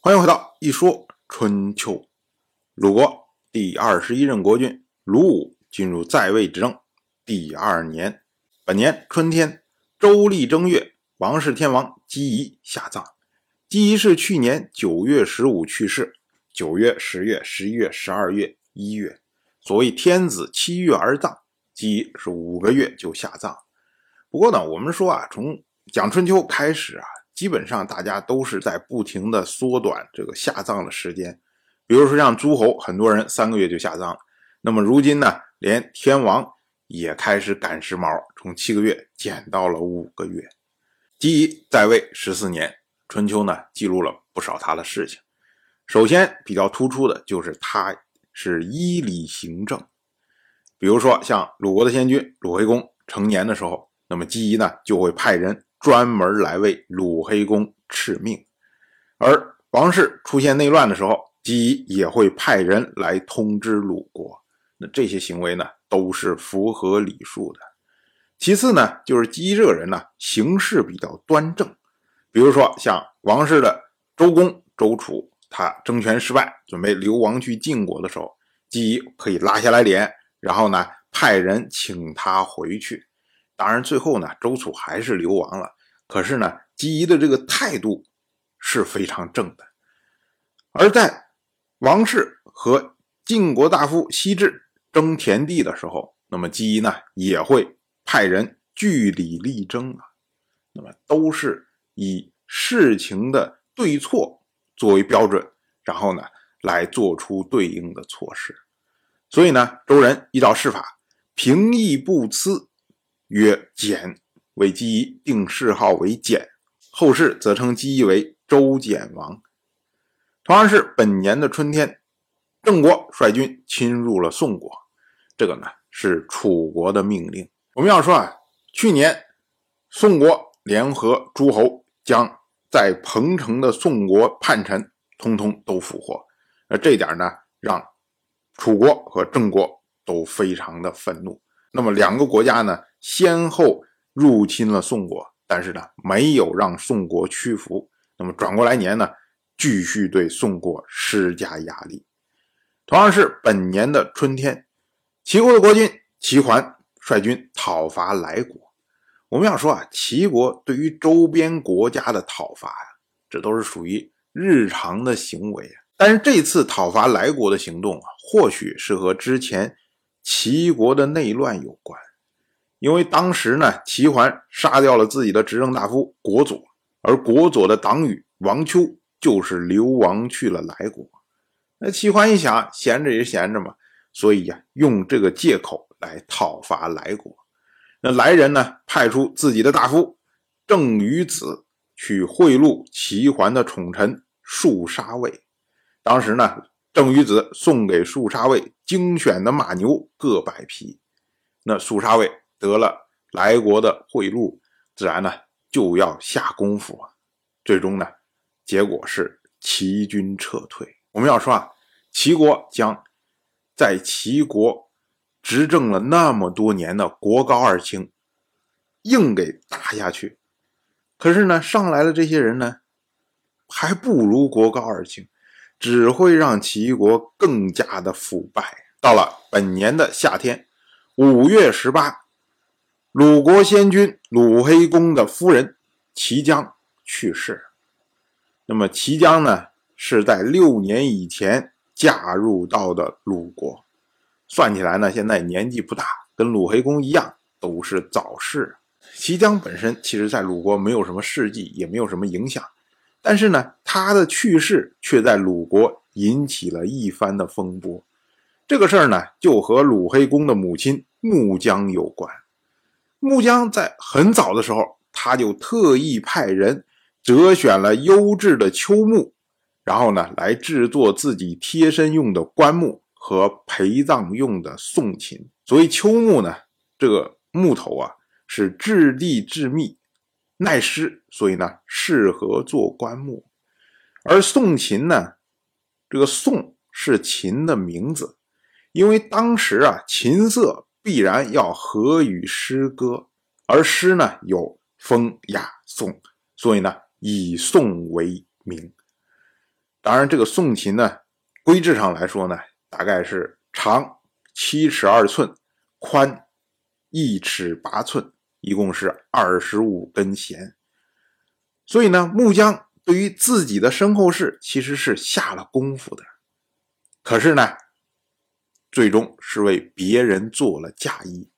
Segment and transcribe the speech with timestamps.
[0.00, 2.06] 欢迎回到一说春秋。
[2.74, 6.78] 鲁国第二十一任国君鲁武进入在位执政
[7.24, 8.22] 第二年，
[8.64, 9.64] 本年春天，
[9.98, 13.04] 周历正月，王室天王姬仪下葬。
[13.68, 16.14] 姬仪是去年九月十五去世。
[16.52, 19.18] 九月、十月、十一月、十二月、一月，
[19.60, 21.38] 所谓天子七月而葬，
[21.74, 23.52] 姬仪是五个月就下葬。
[24.30, 25.60] 不过呢，我们说啊，从
[25.92, 27.04] 讲春秋开始啊。
[27.38, 31.38] 基本上大家都是在不停的缩短这个下葬的时间，
[31.86, 34.18] 比如说像诸侯，很多人三个月就下葬了。
[34.60, 36.44] 那么如今呢，连天王
[36.88, 40.48] 也开始赶时髦，从七个月减到了五个月。
[41.16, 42.74] 姬仪在位十四年，
[43.08, 45.20] 春秋呢记录了不少他的事情。
[45.86, 47.96] 首先比较突出的就是他
[48.32, 49.80] 是依礼行政，
[50.76, 55.64] 比如说像鲁国的先君鲁惠公成年的时候，那么姬仪呢就会派人。
[55.80, 58.46] 专门来为鲁黑公敕命，
[59.18, 64.42] 而王室出现内乱的时候，姬仪也会派人来通知鲁国。
[64.78, 67.60] 那这些行为呢，都是符合礼数的。
[68.38, 71.68] 其次呢，就是姬这个人呢，行事比较端正。
[72.30, 73.80] 比如说，像王室的
[74.16, 78.30] 周公周楚，他争权失败，准备流亡去晋国的时候，
[78.68, 83.07] 姬仪可以拉下来脸，然后呢，派人请他回去。
[83.58, 85.74] 当然，最后呢，周楚还是流亡了。
[86.06, 88.04] 可是呢，姬仪的这个态度
[88.60, 89.66] 是非常正的。
[90.70, 91.30] 而在
[91.78, 100.04] 王室和晋国大夫西至争田地的时候，那么姬仪呢也会派人据理力争啊。
[100.72, 104.44] 那么都是以事情的对错
[104.76, 105.44] 作为标准，
[105.82, 106.22] 然后呢
[106.62, 108.56] 来做出对应的措施。
[109.28, 111.00] 所以呢，周人依照世法，
[111.34, 112.67] 平易不疵。
[113.28, 114.18] 曰简，
[114.54, 116.48] 为姬仪定谥号为简，
[116.90, 119.42] 后世则称姬仪为周简王。
[120.44, 122.00] 同样是本年的春天，
[122.62, 124.70] 郑国率军侵入了宋国，
[125.36, 127.50] 这个呢是楚国的命令。
[127.74, 128.34] 我们要说啊，
[128.72, 129.26] 去年
[129.90, 136.24] 宋国联合诸侯，将在彭城的宋国叛臣通通都俘获，
[136.66, 137.30] 那这点呢
[137.60, 137.84] 让
[138.54, 141.42] 楚国和郑国都非常的愤怒。
[141.72, 142.84] 那么两个国家呢？
[143.00, 147.88] 先后入侵了宋国，但是呢，没有让宋国屈服。
[148.16, 149.08] 那么转过来年呢，
[149.56, 152.04] 继续对宋国施加压力。
[152.86, 154.66] 同样是本年的春天，
[155.22, 158.72] 齐国的国君齐桓率军讨伐莱国。
[159.28, 162.96] 我们要说啊，齐国对于周边国家的讨伐呀，
[163.28, 165.84] 这都是属于日常的行为啊。
[165.96, 169.76] 但是这次讨伐莱国的行动啊，或许是和之前
[170.22, 172.00] 齐国的内乱有关。
[172.78, 176.62] 因为当时呢，齐桓杀掉了自己的执政大夫国佐，
[177.02, 178.80] 而国佐的党羽王丘
[179.20, 181.10] 就是流亡去了莱国。
[181.78, 183.74] 那齐桓一想，闲着也闲着嘛，
[184.12, 187.36] 所以呀，用这个借口来讨伐莱国。
[188.00, 190.18] 那莱人呢，派出自己的大夫
[190.66, 191.64] 郑于子
[191.96, 195.42] 去贿赂齐桓的宠臣树杀卫。
[196.04, 196.62] 当时呢，
[196.92, 201.00] 郑于子送给树杀卫精选的马牛各百匹。
[201.64, 202.30] 那树杀卫。
[202.58, 204.58] 得了来国的贿赂，
[204.96, 205.32] 自然呢
[205.70, 207.10] 就要下功夫啊。
[207.64, 208.06] 最终呢，
[208.64, 210.96] 结果是齐军撤退。
[211.12, 211.70] 我们要说啊，
[212.10, 213.04] 齐国将
[213.76, 214.90] 在齐国
[215.42, 218.10] 执政了那么多年的国高二卿
[219.02, 220.38] 硬给打下去，
[221.16, 222.80] 可是呢，上来的这些人呢，
[223.68, 225.28] 还不如国高二卿，
[225.78, 228.86] 只会让齐国更加的腐败。
[229.00, 230.66] 到了本年的夏天，
[231.16, 232.27] 五月十八。
[233.18, 235.74] 鲁国先君鲁黑公的夫人
[236.14, 236.74] 齐姜
[237.04, 237.64] 去世。
[238.66, 243.84] 那么齐姜呢，是在六年以前嫁入到的鲁国，
[244.46, 246.04] 算起来呢，现在年纪不大，
[246.36, 248.76] 跟鲁黑公一样，都是早逝。
[249.16, 252.62] 齐姜本身其实在鲁国没有什么事迹，也没有什么影响，
[253.20, 258.04] 但是呢，他的去世却在鲁国引起了一番的风波。
[258.68, 262.32] 这个事儿呢，就和鲁黑公的母亲穆姜有关。
[263.20, 266.84] 穆姜在很早的时候，他就特意派人
[267.22, 269.34] 择选了优质的秋木，
[269.82, 275.50] 然后呢，来制作自己贴身用的棺木和陪葬用的宋琴。
[275.64, 276.54] 所谓秋木呢，
[276.96, 278.12] 这个木头啊
[278.46, 279.98] 是质地致密、
[280.58, 283.46] 耐湿，所以呢适合做棺木。
[284.24, 285.32] 而宋琴呢，
[286.08, 288.38] 这个宋是琴的名字，
[288.92, 290.84] 因为当时啊琴瑟。
[291.02, 293.28] 必然要合与诗歌，
[293.66, 296.20] 而诗呢有风雅颂，
[296.56, 298.92] 所以呢以颂为名。
[300.00, 301.18] 当然，这个宋琴呢，
[301.64, 302.56] 规制上来说呢，
[302.88, 304.18] 大概是长
[304.54, 305.54] 七尺二寸，
[305.98, 306.46] 宽
[307.10, 310.76] 一尺八寸，一共是二十五根弦。
[311.84, 316.22] 所以呢，木匠对于自己的身后事其实是下了功夫的。
[317.22, 317.76] 可是呢，
[318.90, 321.50] 最终是为别人做了嫁衣。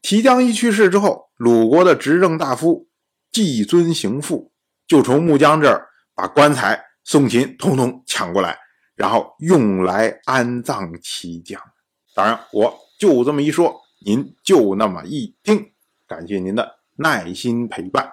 [0.00, 2.88] 提江一去世之后，鲁国的执政大夫
[3.30, 4.52] 季尊行父
[4.86, 8.58] 就从木姜这儿把棺材、宋琴通通抢过来，
[8.94, 11.60] 然后用来安葬齐将。
[12.14, 15.72] 当然，我就这么一说，您就那么一听。
[16.06, 18.12] 感谢您的耐心陪伴。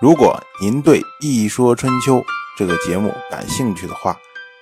[0.00, 2.18] 如果您对《一说春秋》
[2.56, 4.16] 这个节目感兴趣的话，